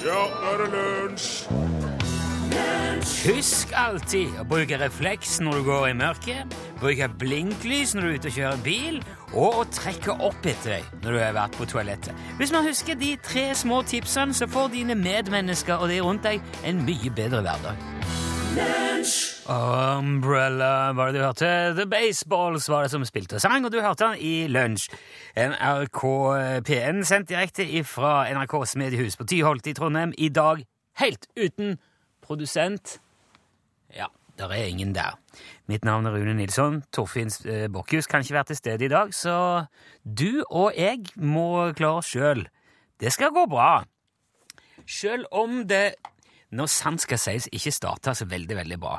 [0.00, 1.26] Ja, nå er det lunsj!
[3.20, 8.16] Husk alltid å bruke refleks når du går i mørket, bruke blinklys når du er
[8.16, 8.98] ute og kjører bil,
[9.34, 12.26] og å trekke opp etter deg når du har vært på toalettet.
[12.40, 16.40] Hvis man husker de tre små tipsene, så får dine medmennesker og de rundt deg
[16.64, 17.99] en mye bedre hverdag.
[19.50, 21.74] Umbrella var det du hørte.
[21.74, 24.90] The Baseballs var det som spilte og sang, og du hørte den i Lunsj.
[25.34, 26.02] NRK
[26.66, 30.62] P1 sendt direkte fra NRKs mediehus på Tyholt i Trondheim i dag,
[31.02, 31.78] helt uten
[32.22, 32.98] produsent.
[33.96, 34.06] Ja,
[34.38, 35.18] der er ingen der.
[35.66, 36.82] Mitt navn er Rune Nilsson.
[36.92, 37.30] Torfinn
[37.72, 39.64] Bokkhus kan ikke være til stede i dag, så
[40.04, 42.46] du og jeg må klare oss sjøl.
[43.00, 43.84] Det skal gå bra.
[44.86, 45.94] Sjøl om det
[46.56, 48.96] når sant skal sies, ikke starter så veldig, veldig bra.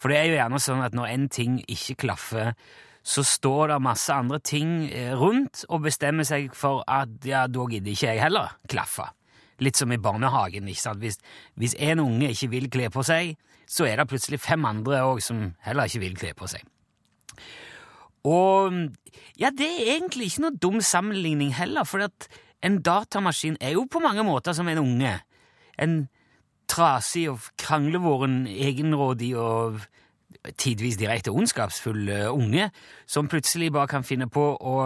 [0.00, 2.52] For det er jo gjerne sånn at når en ting ikke klaffer,
[3.02, 7.64] så står det masse andre ting eh, rundt og bestemmer seg for at ja, da
[7.70, 9.08] gidder ikke jeg heller klaffe.
[9.62, 10.68] Litt som i barnehagen.
[10.68, 11.02] ikke sant?
[11.02, 11.18] Hvis,
[11.58, 13.34] hvis en unge ikke vil kle på seg,
[13.66, 16.64] så er det plutselig fem andre òg som heller ikke vil kle på seg.
[18.28, 18.74] Og
[19.38, 22.28] ja, det er egentlig ikke noe dum sammenligning heller, for at
[22.62, 25.16] en datamaskin er jo på mange måter som en unge.
[25.78, 26.04] En
[26.70, 29.80] trasig og kranglevoren, egenrådig og
[30.58, 32.70] tidvis direkte ondskapsfull unge
[33.06, 34.76] som plutselig bare kan finne på å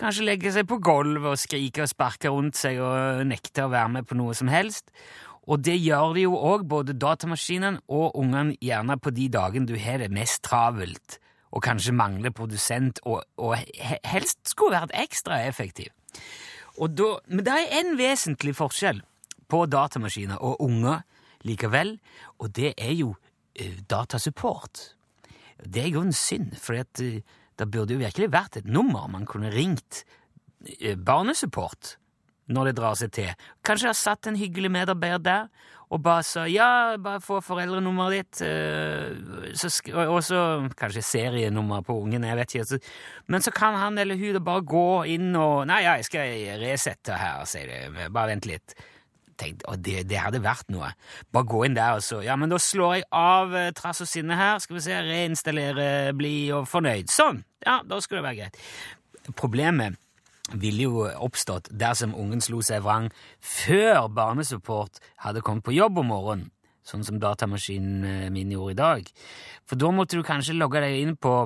[0.00, 3.98] kanskje legge seg på gulvet og skrike og sparke rundt seg og nekte å være
[3.98, 4.90] med på noe som helst.
[5.50, 9.74] Og det gjør de jo òg, både datamaskinen og ungene, gjerne på de dagene du
[9.80, 11.18] har det mest travelt
[11.52, 13.58] og kanskje mangler produsent og, og
[14.08, 15.90] helst skulle vært ekstra effektiv.
[16.72, 19.02] Da, men det er en vesentlig forskjell
[19.52, 21.02] på datamaskiner og unger
[21.46, 21.96] likevel,
[22.40, 24.84] og det er jo uh, datasupport.
[25.62, 27.18] Det er jo en synd, for uh,
[27.58, 31.96] det burde jo virkelig vært et nummer man kunne ringt uh, barnesupport
[32.52, 33.46] når det drar seg til.
[33.64, 38.14] Kanskje det har satt en hyggelig medarbeider der og bare sa ja, bare få foreldrenummeret
[38.16, 38.38] ditt,
[39.60, 39.68] så,
[40.06, 40.38] og så
[40.78, 42.78] kanskje serienummer på ungen, jeg vet ikke.
[43.28, 46.32] Men så kan han eller hun bare gå inn og Nei, ja, jeg skal
[46.64, 48.08] resette her, sier de.
[48.08, 48.72] Bare vent litt
[49.42, 50.92] tenkte at det, det, hadde vært noe.
[51.34, 54.10] Bare gå inn der og så Ja, men da slår jeg av eh, trass og
[54.10, 54.62] sinne her.
[54.62, 57.12] Skal vi se, reinstallere bli og fornøyd.
[57.12, 57.42] Sånn!
[57.66, 59.36] Ja, da skulle det være greit.
[59.38, 59.98] Problemet
[60.58, 63.08] ville jo oppstått dersom ungen slo seg vrang
[63.38, 66.50] før barnesupport hadde kommet på jobb om morgenen,
[66.86, 69.12] sånn som datamaskinen eh, min gjorde i dag.
[69.68, 71.36] For da måtte du kanskje logge deg inn på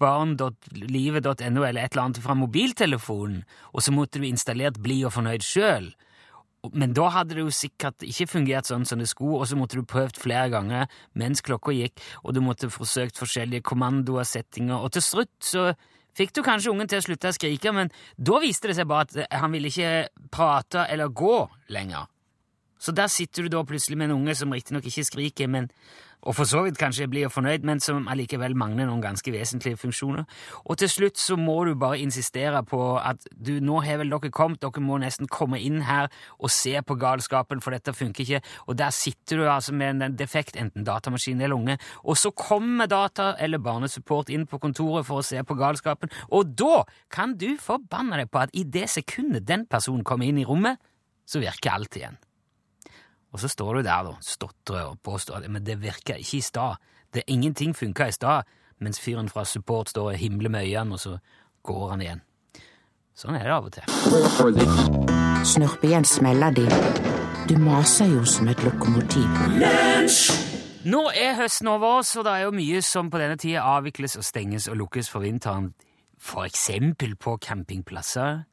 [0.00, 3.42] barn.livet.no eller et eller annet fra mobiltelefonen,
[3.72, 5.88] og så måtte du installert Bli og fornøyd sjøl.
[6.76, 9.80] Men da hadde det jo sikkert ikke fungert sånn som det skulle, og så måtte
[9.80, 14.92] du prøvd flere ganger mens klokka gikk, og du måtte forsøkt forskjellige kommandoer, settinger, og
[14.92, 15.70] til slutt så
[16.18, 19.08] fikk du kanskje ungen til å slutte å skrike, men da viste det seg bare
[19.08, 21.36] at han ville ikke prate eller gå
[21.72, 22.10] lenger.
[22.80, 25.68] Så der sitter du da plutselig med en unge som riktignok ikke skriker, men
[26.22, 30.26] og for så vidt kanskje blir fornøyd, men som allikevel mangler noen ganske vesentlige funksjoner.
[30.68, 34.32] Og til slutt så må du bare insistere på at du, nå har vel dere
[34.34, 38.42] kommet, dere må nesten komme inn her og se på galskapen, for dette funker ikke.
[38.68, 42.90] Og der sitter du altså med en defekt, enten datamaskin eller unge, og så kommer
[42.90, 47.54] data eller barnesupport inn på kontoret for å se på galskapen, og da kan du
[47.60, 50.76] forbanne deg på at i det sekundet den personen kommer inn i rommet,
[51.24, 52.20] så virker alt igjen.
[53.32, 56.80] Og så står du der, da, stotrer og påstår Men det virker ikke i stad.
[57.14, 58.42] Det Ingenting funka i stad,
[58.80, 61.18] mens fyren fra support står og himler med øynene, og så
[61.62, 62.22] går han igjen.
[63.14, 63.84] Sånn er det av og til.
[65.44, 66.66] Snurp igjen smeller de.
[67.50, 69.26] Du maser jo som et lokomotiv.
[70.86, 74.16] Nå er høsten over oss, og det er jo mye som på denne tida avvikles
[74.16, 75.72] og stenges og lukkes for vinteren.
[76.20, 78.44] For eksempel på campingplasser,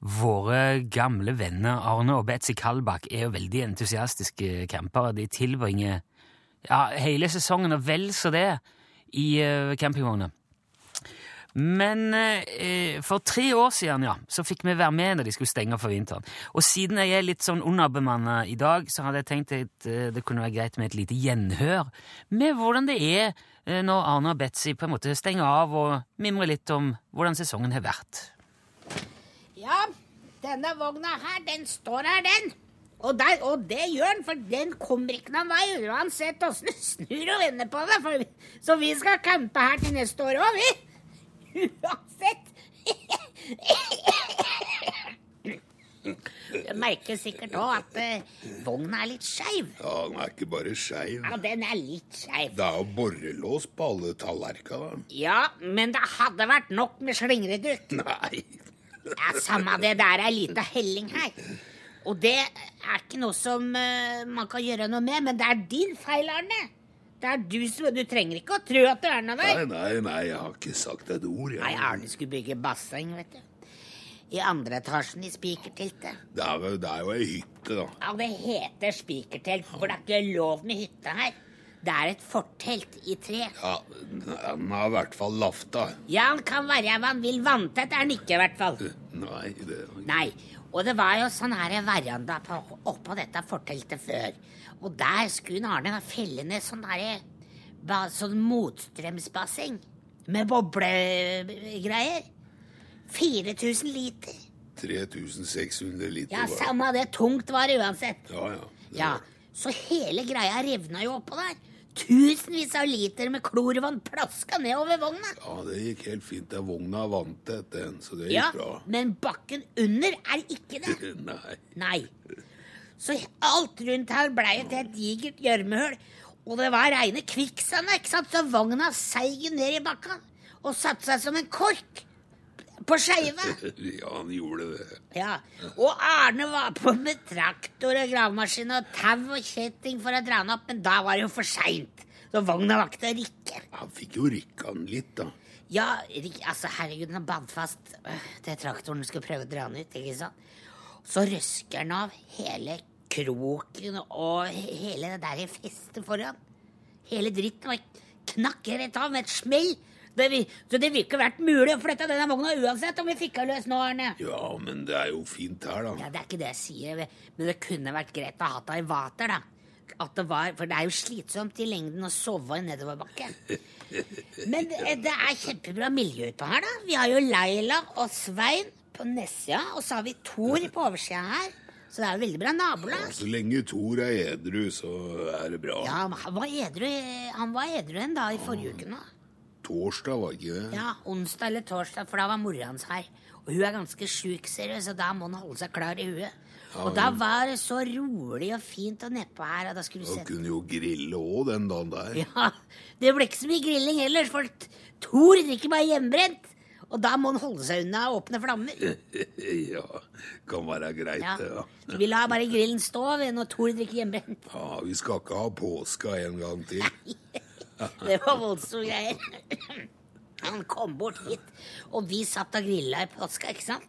[0.00, 5.12] Våre gamle venner Arne og Betzy Kalbakk er jo veldig entusiastiske campere.
[5.16, 6.00] De tilbringer
[6.68, 8.48] ja, hele sesongen og vel så det
[9.12, 10.30] i uh, campingvogna.
[11.54, 15.50] Men eh, for tre år siden ja, så fikk vi være med når de skulle
[15.50, 16.24] stenge for vinteren.
[16.54, 20.10] Og siden jeg er litt sånn underbemanna i dag, så hadde jeg tenkt at eh,
[20.14, 21.90] det kunne være greit med et lite gjenhør
[22.30, 23.32] med hvordan det er
[23.66, 27.38] eh, når Arne og Betzy på en måte stenger av og mimrer litt om hvordan
[27.38, 28.28] sesongen har vært.
[29.60, 29.84] Ja,
[30.40, 32.52] denne vogna her, den står her, den.
[33.00, 36.76] Og, der, og det gjør den, for den kommer ikke noen vei uansett åssen du
[36.84, 37.98] snur og vender på det.
[38.04, 38.24] For,
[38.64, 40.70] så vi skal campe her til neste år òg, vi.
[41.84, 42.48] Uansett.
[46.00, 49.68] Du merker sikkert òg at uh, vogna er litt skeiv.
[49.80, 51.20] Ja, den er ikke bare skeiv.
[51.20, 52.56] Ja, den er litt skeiv.
[52.56, 55.04] Det er jo borrelås på alle tallerkenene.
[55.12, 57.96] Ja, men det hadde vært nok med slingredutt.
[58.00, 58.44] Nei.
[59.16, 61.30] Ja, Samme det, der er lita helling her.
[62.08, 65.58] Og det er ikke noe som uh, man kan gjøre noe med, men det er
[65.68, 66.60] din feil, Arne.
[67.20, 69.66] Det er du som Du trenger ikke å tro at det er noe Nei, der.
[69.68, 71.52] nei, nei, jeg har ikke sagt et ord.
[71.60, 73.42] Nei, Arne skulle bygge basseng, vet du.
[74.30, 76.16] I andre etasjen i spikerteltet.
[76.38, 77.86] Det er, jo- det er jo ei hytte, da.
[78.06, 81.34] Ja, det heter spikertelt, for det er ikke lov med hytte her.
[81.80, 83.46] Det er et fortelt i tre.
[83.56, 85.86] Ja, Den har i hvert fall lafta.
[86.12, 87.40] Ja, han kan være hva han vil.
[87.44, 88.76] Vanntett er han ikke, i hvert fall.
[89.16, 90.26] Nei, det Nei,
[90.70, 92.58] og det var jo sånn her veranda på,
[92.92, 94.36] oppå dette forteltet før.
[94.80, 97.18] Og der skulle Arne felle ned sånn derre
[98.12, 99.78] Sånn motstrømsbasseng.
[100.28, 102.26] Med boblegreier.
[103.10, 104.36] 4000 liter.
[104.80, 106.34] 3600 liter.
[106.36, 106.58] Ja, var det.
[106.60, 107.06] samme det.
[107.16, 108.30] Tungt var det uansett.
[108.30, 108.68] Ja, ja.
[108.92, 109.10] Ja,
[109.52, 111.56] Så hele greia revna jo oppå der.
[111.98, 115.32] Tusenvis av liter med klorvann plaska nedover vogna.
[115.42, 116.48] Ja, det gikk helt fint.
[116.52, 118.70] Det er vant etter den, så det gikk Ja, bra.
[118.86, 120.96] Men bakken under er ikke det.
[121.30, 121.56] Nei.
[121.80, 122.00] Nei.
[123.00, 125.96] Så alt rundt her blei et helt digert gjørmehull.
[126.46, 128.30] Og det var reine kvikksandet, ikke sant?
[128.32, 130.18] Så vogna seig ned i bakka
[130.60, 132.04] og satte seg som en kork
[132.86, 133.48] på skeive?
[134.00, 135.00] Ja, han gjorde det.
[135.16, 135.38] Ja.
[135.76, 140.40] Og Arne var på med traktor og gravemaskin og tau og kjetting for å dra
[140.44, 142.06] den opp, men da var det jo for seint.
[142.30, 143.62] Så vogna var ikke til å rikke.
[143.80, 145.26] Han fikk jo rykka den litt, da.
[145.70, 145.86] Ja,
[146.50, 150.16] altså herregud, den bandt fast øh, til traktoren skulle prøve å dra den ut, ikke
[150.18, 150.46] sant?
[151.06, 152.80] Så røsker den av hele
[153.10, 156.38] kroken og hele det der festet foran.
[157.10, 157.80] Hele dritten var
[158.34, 159.72] knakk rett av med et smell.
[160.16, 163.14] Det, vi- så det ville ikke vært mulig å flytte denne vogna uansett om vi
[163.20, 164.08] fikk henne løs nå, Arne.
[164.18, 165.94] Ja, men det er jo fint her, da.
[166.02, 167.04] Ja, Det er ikke det jeg sier,
[167.38, 169.40] men det kunne vært greit å ha det i vater, da.
[170.00, 173.26] At det var, for det er jo slitsomt i lengden å sove i nedoverbakke.
[174.50, 176.70] Men det, det er kjempebra miljø utpå her, da.
[176.86, 181.20] Vi har jo Laila og Svein på nedsida, og så har vi Thor på oversida
[181.34, 181.50] her.
[181.90, 183.08] Så det er jo veldig bra nabolag.
[183.12, 184.90] Så lenge Thor er edru, så
[185.42, 185.80] er det bra.
[185.84, 186.86] Ja, men han var edru
[187.34, 189.00] Han var edru en dag i forrige uke nå.
[189.70, 190.68] Torsdag, var ikke det?
[190.74, 193.06] Ja, onsdag eller torsdag, for da var mora hans her.
[193.46, 196.08] Og hun er ganske sjuk, ser du, så da må hun holde seg klar i
[196.10, 196.46] huet.
[196.82, 200.10] Og da var det så rolig og fint og nedpå her, og da skulle du
[200.12, 202.18] Han se kunne jo grille òg den dagen der.
[202.20, 202.50] Ja,
[203.02, 204.46] det ble ikke så mye grilling heller, for
[205.02, 206.46] Thor drikker bare hjemmebrent.
[206.90, 208.74] Og da må han holde seg unna åpne flammer.
[209.70, 209.84] Ja,
[210.50, 211.36] kan være greit, Ja.
[211.38, 211.50] det.
[211.54, 211.96] Ja.
[212.00, 214.46] Vi lar bare grillen stå når Thor drikker hjemmebrent.
[214.52, 216.82] ja, Vi skal ikke ha påska en gang til.
[218.08, 219.16] Det var voldsomme greier.
[220.46, 221.42] Han kom bort hit,
[221.92, 223.88] og vi satt og grilla i påska, ikke sant?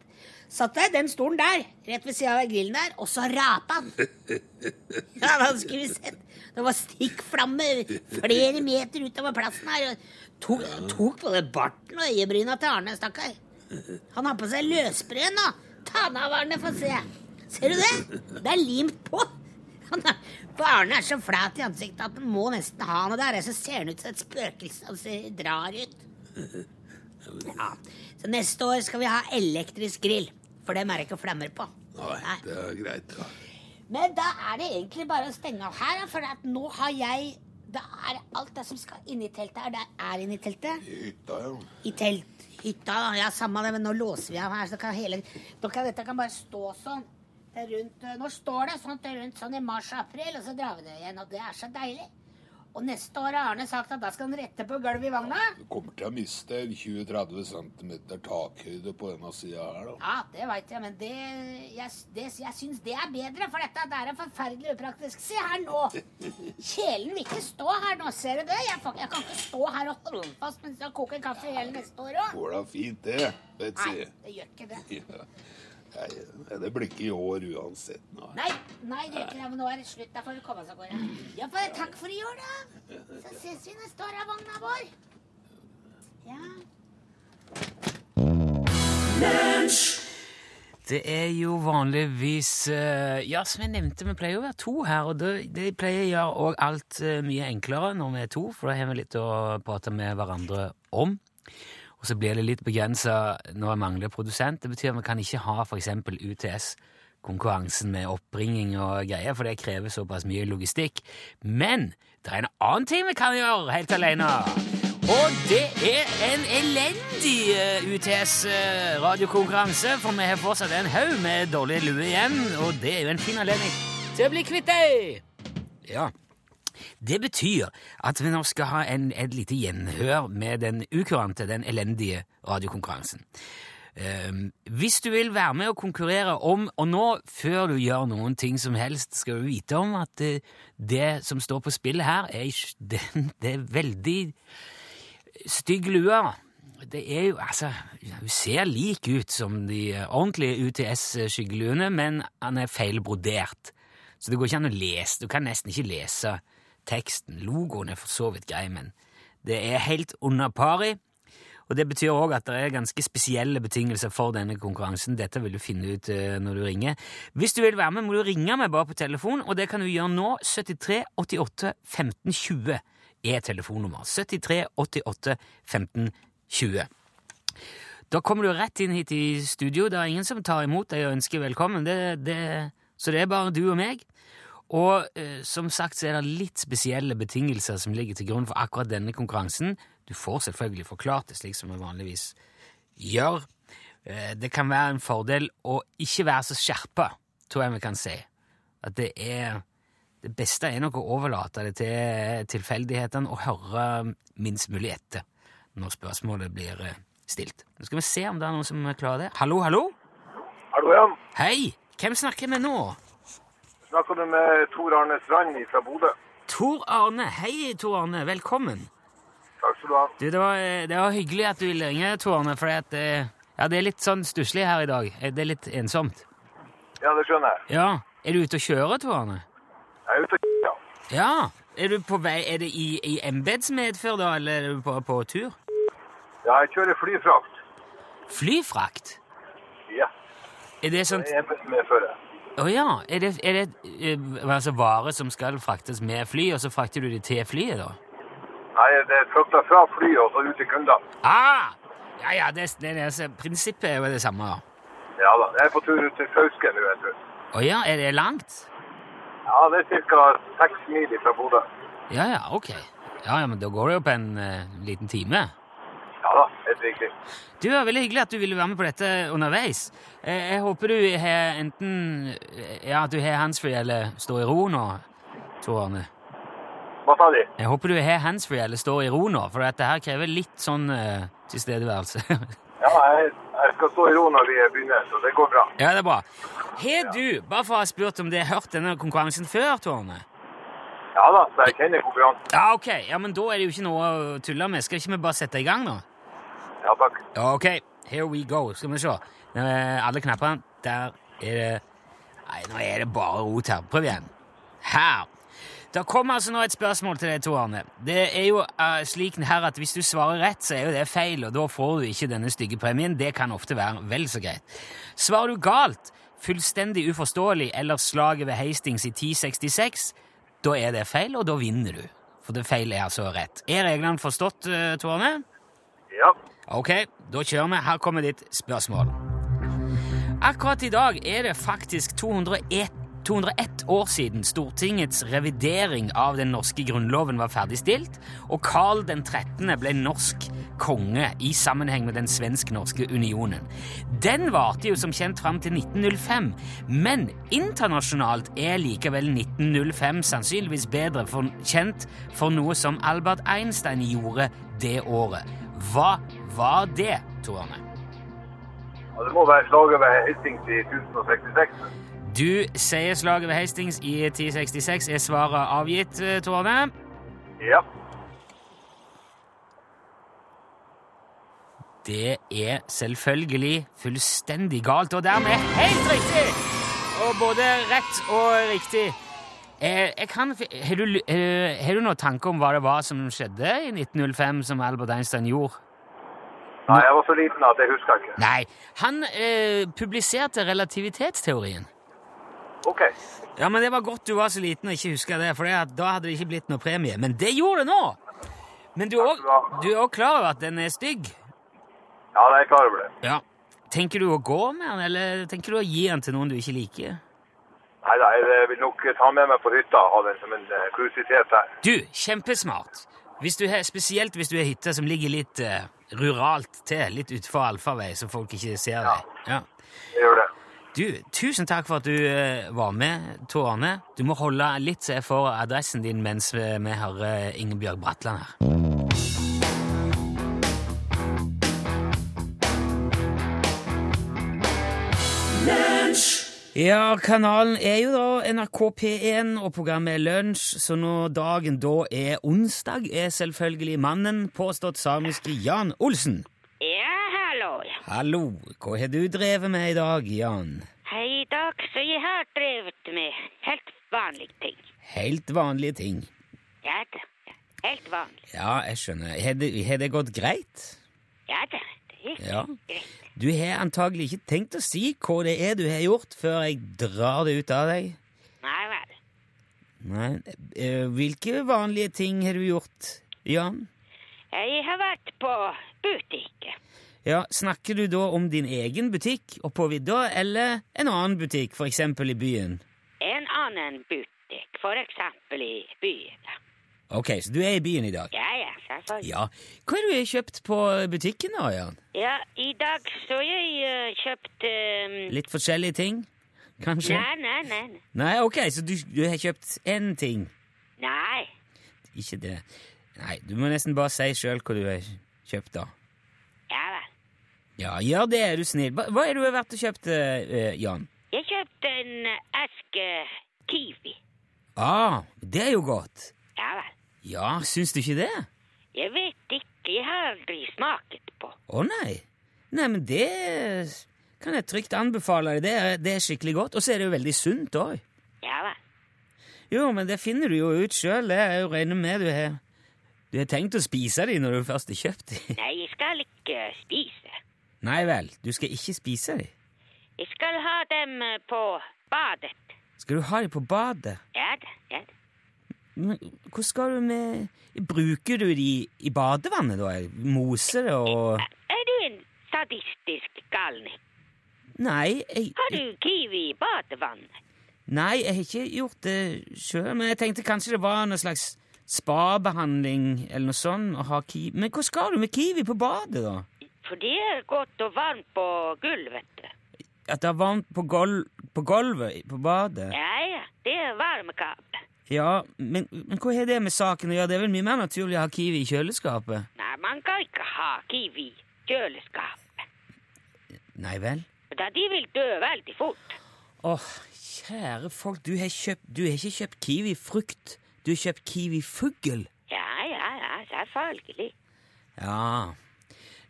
[0.51, 3.87] Satt der, den stolen der, rett ved sida av grillen der, og så rapa han.
[5.21, 6.17] Ja, da skulle vi sett.
[6.51, 7.67] Det var stikkflamme
[8.17, 9.93] flere meter utover plassen her.
[9.93, 13.31] og Tok, tok både barten og øyebryna til Arne, stakkar.
[14.17, 15.47] Han har på seg løsbrød nå.
[15.87, 16.91] Ta den av, Arne, få se.
[17.51, 18.19] Ser du det?
[18.41, 19.23] Det er limt på.
[19.91, 20.19] Han er,
[20.55, 23.39] for er så flat i ansiktet at han må nesten ha noe der.
[23.43, 24.85] Så ser han ut som et spøkelse.
[24.87, 25.97] Han ser drar ut.
[27.45, 27.67] Ja.
[28.17, 30.31] Så neste år skal vi ha elektrisk grill.
[30.65, 31.67] For dem er det ikke flammer på.
[31.99, 33.13] Nei, det er greit.
[33.13, 33.27] Ja.
[33.91, 37.33] Men da er det egentlig bare å stenge av her, for at nå har jeg
[37.71, 40.81] Det er alt det som skal inn i teltet her, det er inni teltet.
[40.83, 41.51] I Hytta, ja.
[41.87, 45.21] I telt, hytta, Ja, samme det, men nå låser vi av her, så kan hele
[45.23, 47.05] kan, Dette kan bare stå sånn.
[47.51, 50.87] Det er rundt, nå står det til rundt sånn i mars-april, og så drar vi
[50.87, 51.19] det igjen.
[51.19, 52.07] Og det er så deilig.
[52.71, 55.39] Og neste år har Arne sagt at da skal han rette på gulvet i vogna.
[55.57, 57.91] Du kommer til å miste en 20-30 cm
[58.23, 59.95] takhøyde på denne sida her, da.
[59.99, 61.11] Ja, det veit jeg, men det
[61.75, 65.19] Jeg, det, jeg syns det er bedre, for dette det er forferdelig upraktisk.
[65.19, 65.83] Se her nå!
[65.91, 68.61] Kjelen vil ikke stå her nå, ser du det?
[68.69, 72.07] Jeg, jeg kan ikke stå her og holde fast mens jeg koker kaffe hele neste
[72.07, 72.37] år òg.
[72.39, 73.97] Går da fint, det, Betzy.
[73.99, 75.01] Nei, det gjør ikke det.
[75.01, 75.27] Ja.
[75.91, 78.03] Nei, det blir ikke i år uansett.
[78.15, 78.29] Nei.
[78.37, 78.51] Nei,
[78.93, 80.11] nei, det er ikke det, men nå er det slutt.
[80.15, 80.95] Da får vi komme oss av gårde.
[81.39, 82.53] Ja, for takk for i år, da.
[83.25, 84.83] Så ses vi neste år av vogna vår.
[86.31, 86.43] Ja.
[90.91, 95.07] Det er jo vanligvis eh, Ja, som jeg nevnte, vi pleier å være to her,
[95.11, 98.43] og det, det pleier å gjøre òg alt eh, mye enklere når vi er to,
[98.55, 99.27] for da har vi litt å
[99.65, 101.15] prate med hverandre om.
[102.01, 104.63] Og så blir det litt begrensa når jeg mangler produsent.
[104.63, 105.89] Det betyr at vi kan ikke ha f.eks.
[106.31, 111.03] UTS-konkurransen med oppringing og greier, for det krever såpass mye logistikk.
[111.45, 111.91] Men
[112.25, 114.29] det er en annen ting vi kan gjøre helt alene.
[115.11, 121.85] Og det er en elendig eh, UTS-radiokonkurranse, for vi har fortsatt en haug med dårlige
[121.85, 123.73] lue igjen, og det er jo en fin anledning
[124.15, 125.21] til å bli kvitt deg!
[125.89, 126.05] Ja.
[126.99, 127.71] Det betyr
[128.03, 133.25] at vi nå skal ha en, et lite gjenhør med den ukurante, den elendige radiokonkurransen.
[133.95, 134.31] Eh,
[134.71, 138.59] hvis du vil være med og konkurrere om Og nå, før du gjør noen ting
[138.59, 140.43] som helst, skal du vite om at det,
[140.79, 142.47] det som står på spillet her, er,
[142.91, 143.01] det,
[143.41, 144.33] det er veldig
[145.45, 146.21] stygg lue.
[146.91, 147.73] Det er jo, altså,
[148.19, 153.73] Hun ser lik ut som de ordentlige UTS-skyggeluene, men han er feilbrodert.
[154.19, 155.19] Så det går ikke an å lese.
[155.21, 156.39] Du kan nesten ikke lese
[156.89, 157.39] teksten.
[157.45, 158.91] Logoen er for så vidt grei, men
[159.47, 160.95] det er helt under pari.
[161.71, 165.15] Og Det betyr òg at det er ganske spesielle betingelser for denne konkurransen.
[165.15, 166.97] Dette vil du finne ut eh, når du ringer.
[167.31, 169.79] Hvis du vil være med, må du ringe meg bare på telefon, og det kan
[169.79, 170.33] du gjøre nå.
[170.43, 172.75] 73 88 15 20
[173.23, 174.03] er telefonnummer.
[174.03, 176.11] 73 88 15
[176.51, 176.83] 20.
[178.11, 179.87] Da kommer du rett inn hit i studio.
[179.87, 181.87] Det er ingen som tar imot deg og ønsker velkommen.
[181.87, 182.41] Det, det,
[182.99, 184.03] så det er bare du og meg.
[184.71, 188.59] Og eh, som sagt så er det litt spesielle betingelser som ligger til grunn for
[188.59, 189.75] akkurat denne konkurransen.
[190.07, 192.31] Du får selvfølgelig forklart det slik som vi vanligvis
[192.95, 193.43] gjør.
[194.07, 197.09] Eh, det kan være en fordel å ikke være så skjerpa,
[197.51, 198.15] tror jeg vi kan si.
[198.81, 199.61] At det er
[200.21, 205.23] Det beste er nok å overlate det til tilfeldighetene og høre minst mulig etter
[205.81, 207.65] når spørsmålet blir eh, stilt.
[207.79, 209.29] Nå skal vi se om det er noen som klarer det.
[209.39, 209.87] Hallo, hallo?
[210.75, 211.15] Hallo, Jan.
[211.39, 211.73] Hei!
[211.97, 212.75] Hvem snakker vi med nå?
[213.91, 216.07] Snakker du med Tor Arne Strand fra Bodø?
[216.47, 217.25] Tor Arne.
[217.41, 218.23] Hei, Tor Arne.
[218.27, 218.79] Velkommen.
[219.61, 220.05] Takk skal du ha.
[220.19, 220.55] Du, det, var,
[220.89, 223.25] det var hyggelig at du ville ringe, Tor Arne, for at, eh,
[223.59, 225.11] ja, det er litt sånn stusslig her i dag.
[225.21, 226.23] Eh, Det er litt ensomt.
[227.01, 227.75] Ja, det skjønner jeg.
[227.75, 227.89] Ja.
[228.23, 229.39] Er du ute og kjører, Tor Arne?
[230.07, 230.73] Jeg er ute og ja.
[231.17, 231.33] Ja.
[231.77, 235.21] Er du på vei Er det i, i embetsmedfør, da, eller er du på, på
[235.23, 235.51] tur?
[236.45, 237.59] ja, jeg kjører flyfrakt.
[238.39, 239.17] Flyfrakt?
[239.95, 240.07] Ja,
[240.83, 241.35] Er det sånt det
[242.57, 242.87] er oh ja.
[243.09, 243.67] Er det, er det
[243.99, 247.77] eh, altså varer som skal fraktes med fly, og så frakter du det til flyet,
[247.79, 247.91] da?
[248.77, 251.13] Nei, det er frakta fra flyet og så ut til kundene.
[251.23, 251.71] Ah!
[252.21, 254.43] Ja, ja, det, det, det, altså, prinsippet er jo det samme.
[254.43, 254.59] da.
[255.21, 257.11] Ja da, jeg er på tur ut til Fauske nå, vet du.
[257.57, 258.57] Å ja, er det langt?
[259.45, 260.21] Ja, det er ca.
[260.61, 261.61] seks mil fra Bodø.
[262.13, 262.69] Ja, ja, ok.
[263.25, 265.43] Ja, ja, men da går det jo på en uh, liten time.
[266.23, 267.09] Ja da, helt riktig.
[267.61, 269.83] Du, er veldig hyggelig at du ville være med på dette underveis.
[270.23, 271.91] Eh, Jeg håper du har enten
[272.31, 274.85] eh, Ja, at du har handsfree eller står i ro nå,
[275.61, 276.07] Tor Arne.
[277.05, 277.43] Hva sa de?
[277.59, 280.57] Jeg håper du har handsfree eller står i ro nå, for dette her krever litt
[280.61, 282.21] sånn uh, tilstedeværelse.
[282.81, 285.63] Ja, jeg, jeg skal stå i ro når vi begynner, så det går bra.
[285.77, 286.15] ja, det er bra.
[286.81, 289.99] Har du, bare for å ha spurt om du har hørt denne konkurransen før, Tor
[289.99, 290.17] Arne?
[291.13, 292.47] Ja da, så jeg kjenner konkurransen.
[292.55, 292.87] Ja, ok.
[293.09, 294.81] Ja, men da er det jo ikke noe å tulle med.
[294.85, 295.97] Skal ikke vi bare sette i gang, da?
[296.81, 297.21] Ja takk.
[297.37, 297.67] Ok,
[298.09, 298.73] here we go.
[298.73, 299.15] Skal vi se.
[299.55, 300.61] Alle knappene.
[300.83, 301.11] Der
[301.41, 301.81] er det
[302.51, 303.83] Nei, nå er det bare rot her.
[303.91, 304.25] Prøv igjen.
[304.91, 305.27] Her.
[305.91, 307.83] Det kommer altså nå et spørsmål til deg, Tor Arne.
[308.05, 311.07] Det er jo uh, slik her at hvis du svarer rett, så er jo det
[311.07, 313.17] feil, og da får du ikke denne stygge premien.
[313.19, 314.79] Det kan ofte være vel så greit.
[315.19, 320.13] Svarer du galt, fullstendig uforståelig eller slaget ved Hastings i 1066,
[320.63, 322.03] da er det feil, og da vinner du.
[322.41, 323.63] For det feil er altså rett.
[323.67, 325.43] Er reglene forstått, uh, Tor Arne?
[326.15, 326.31] Ja.
[326.71, 326.89] Ok,
[327.33, 327.83] da kjører vi.
[327.83, 329.11] Her kommer ditt spørsmål.
[330.41, 332.93] Akkurat i dag er det faktisk 201,
[333.27, 338.15] 201 år siden Stortingets revidering av den norske grunnloven var ferdigstilt,
[338.49, 339.67] og Karl den 13.
[339.81, 340.47] ble norsk
[340.81, 343.67] konge i sammenheng med den svensk-norske unionen.
[344.23, 346.53] Den varte jo som kjent fram til 1905,
[346.87, 354.49] men internasjonalt er likevel 1905 sannsynligvis bedre for, kjent for noe som Albert Einstein gjorde
[354.81, 355.45] det året.
[355.91, 356.15] Hva
[356.57, 357.77] var det, Tor Arne?
[359.25, 361.69] Det må være slaget ved Hastings i 1066.
[362.39, 366.91] Du sier slaget ved Hastings i 1066 er svaret avgitt, eh, Tor Arne.
[367.61, 367.81] Ja.
[372.07, 376.47] Det er selvfølgelig fullstendig galt, og dermed helt riktig!
[377.21, 379.13] Og både rett og riktig.
[379.81, 383.69] Eh, kan, har, du, eh, har du noen tanke om hva det var som skjedde
[383.85, 385.77] i 1905 som Albert Einstein gjorde?
[386.91, 388.37] Nei, jeg var så liten at jeg husker ikke.
[388.41, 388.59] Nei,
[389.01, 391.87] han eh, publiserte relativitetsteorien.
[392.89, 393.03] Ok.
[393.59, 396.11] Ja, men det var godt du var så liten og ikke huska det, for da
[396.15, 397.17] hadde det ikke blitt noe premie.
[397.21, 398.03] Men det gjorde det nå!
[398.99, 401.29] Men du er òg klar over at den er stygg?
[402.35, 403.11] Ja, jeg er klar over det.
[403.27, 403.39] Ja.
[403.91, 406.57] Tenker du å gå med den, eller tenker du å gi den til noen du
[406.57, 407.17] ikke liker?
[408.01, 410.63] Nei da, jeg vil nok ta med meg på hytta og ha den som en
[410.73, 411.73] eh, kuriositet her.
[411.85, 411.93] Du,
[412.23, 413.03] kjempesmart.
[413.43, 415.83] Hvis du har, spesielt hvis du har hytte som ligger litt eh,
[416.19, 419.37] ruralt til, litt utenfor allfarvei, så folk ikke ser deg.
[419.47, 419.61] Ja.
[420.15, 420.47] Jeg gjør det.
[420.91, 423.93] Du, tusen takk for at du eh, var med, Tor Arne.
[424.17, 426.67] Du må holde litt får adressen din mens vi
[426.99, 428.80] hører Ingebjørg Bratland her.
[436.75, 442.05] Ja, kanalen er jo da NRK P1, og programmet er Lunsj, så når dagen da
[442.15, 446.45] er onsdag, er selvfølgelig mannen påstått samiske Jan Olsen.
[446.79, 447.71] Ja, hallo.
[448.07, 448.41] Hallo,
[448.79, 450.71] hva har du drevet med i dag, Jan?
[451.11, 453.35] I dag så jeg har drevet med
[453.67, 454.77] helt vanlige ting.
[455.11, 456.21] Helt vanlige ting.
[456.87, 457.25] Ja da,
[457.83, 458.47] helt vanlig.
[458.55, 459.35] Ja, jeg skjønner.
[459.43, 460.87] Har det, har det gått greit?
[461.51, 462.63] Ja da, det gikk Ja.
[462.87, 463.20] greit.
[463.39, 466.81] Du har antagelig ikke tenkt å si hva det er du har gjort, før jeg
[466.99, 468.11] drar det ut av deg?
[468.65, 469.15] Nei vel.
[470.11, 470.29] Nei,
[470.75, 473.11] eh, hvilke vanlige ting har du gjort,
[473.47, 473.85] Jan?
[474.51, 475.51] Jeg har vært på
[476.03, 476.79] butikken.
[477.25, 482.33] Ja, Snakker du da om din egen butikk oppå vidda, eller en annen butikk, eksempel
[482.33, 482.79] i byen?
[483.21, 486.51] En annen butikk, eksempel i byen.
[487.11, 488.33] Ok, så du er i byen i dag?
[488.33, 488.50] Ja,
[489.01, 489.29] ja, selvfølgelig.
[489.29, 489.45] Ja.
[489.87, 490.77] Hva har du kjøpt på
[491.11, 491.97] butikken da, Jan?
[492.15, 496.21] Ja, i dag så jeg uh, kjøpt um, Litt forskjellige ting,
[496.85, 497.17] kanskje?
[497.17, 497.81] Nei, nei, nei.
[497.95, 498.03] nei.
[498.21, 500.45] Nei, ok, så du, du har kjøpt én ting.
[501.01, 501.47] Nei.
[502.15, 502.59] Ikke det.
[503.21, 505.09] Nei, du må nesten bare si sjøl hva du har
[505.49, 505.87] kjøpt, da.
[506.71, 507.09] Ja vel.
[507.81, 508.93] Ja, gjør det, er du snill.
[508.95, 511.07] Hva, hva er det du har vært og kjøpt, uh, Jan?
[511.31, 513.07] Jeg kjøpte en eske
[513.71, 514.17] kiwi.
[514.75, 516.31] Ah, det er jo godt.
[516.59, 516.97] Ja vel.
[517.23, 518.33] Ja, syns du ikke det?
[518.97, 521.51] Jeg vet ikke, jeg har aldri smaket på.
[521.51, 522.15] Å nei.
[522.75, 523.27] Nei, men det
[524.43, 525.63] kan jeg trygt anbefale deg.
[525.65, 526.75] Det er, det er skikkelig godt.
[526.75, 528.01] Og så er det jo veldig sunt òg.
[528.43, 528.81] Ja vel.
[529.71, 531.31] Jo, men det finner du jo ut sjøl.
[531.31, 532.59] Det jo regner med du har
[533.31, 535.39] Du har tenkt å spise de når du først har kjøpt de.
[535.61, 537.37] Nei, jeg skal ikke spise.
[537.87, 539.47] Nei vel, du skal ikke spise de.
[540.19, 541.15] Jeg skal ha dem
[541.49, 541.61] på
[542.11, 542.51] badet.
[542.99, 544.17] Skal du ha de på badet?
[544.35, 545.20] Ja da, ja da.
[545.95, 546.17] Men
[546.47, 547.47] hvordan skal du med
[547.87, 549.91] Bruker du de i badevannet, da?
[550.27, 551.39] Moser og
[551.71, 552.17] Er du en
[552.51, 553.97] sadistisk galning?
[554.81, 557.41] Nei, jeg, Har du kiwi i badevannet?
[557.91, 559.17] nei, jeg har ikke gjort det
[559.59, 561.57] sjøl, men jeg tenkte kanskje det var noe slags
[561.91, 566.23] spabehandling eller noe sånt å ha kiwi Men hvor skal du med kiwi på badet,
[566.23, 566.67] da?
[566.87, 568.45] For det er godt og varmt på
[568.83, 569.43] gulvet.
[570.07, 571.21] At det er varmt på, gol
[571.55, 572.89] på gulvet på badet?
[572.95, 574.87] Ja, ja, det er varmekabel.
[575.11, 577.27] Ja, men, men hva har det med saken å gjøre?
[577.27, 579.49] Det er vel mye mer naturlig å ha kiwi i kjøleskapet?
[579.59, 582.67] Nei, man kan ikke ha kiwi i kjøleskapet.
[583.81, 584.21] Nei vel?
[584.55, 586.15] Da de vil dø veldig fort.
[586.67, 590.55] Åh, kjære folk, du har, kjøpt, du har ikke kjøpt kiwifrukt.
[590.85, 592.25] Du har kjøpt kiwifugl.
[592.51, 594.31] Ja, ja, ja, selvfølgelig.
[595.01, 595.19] Ja.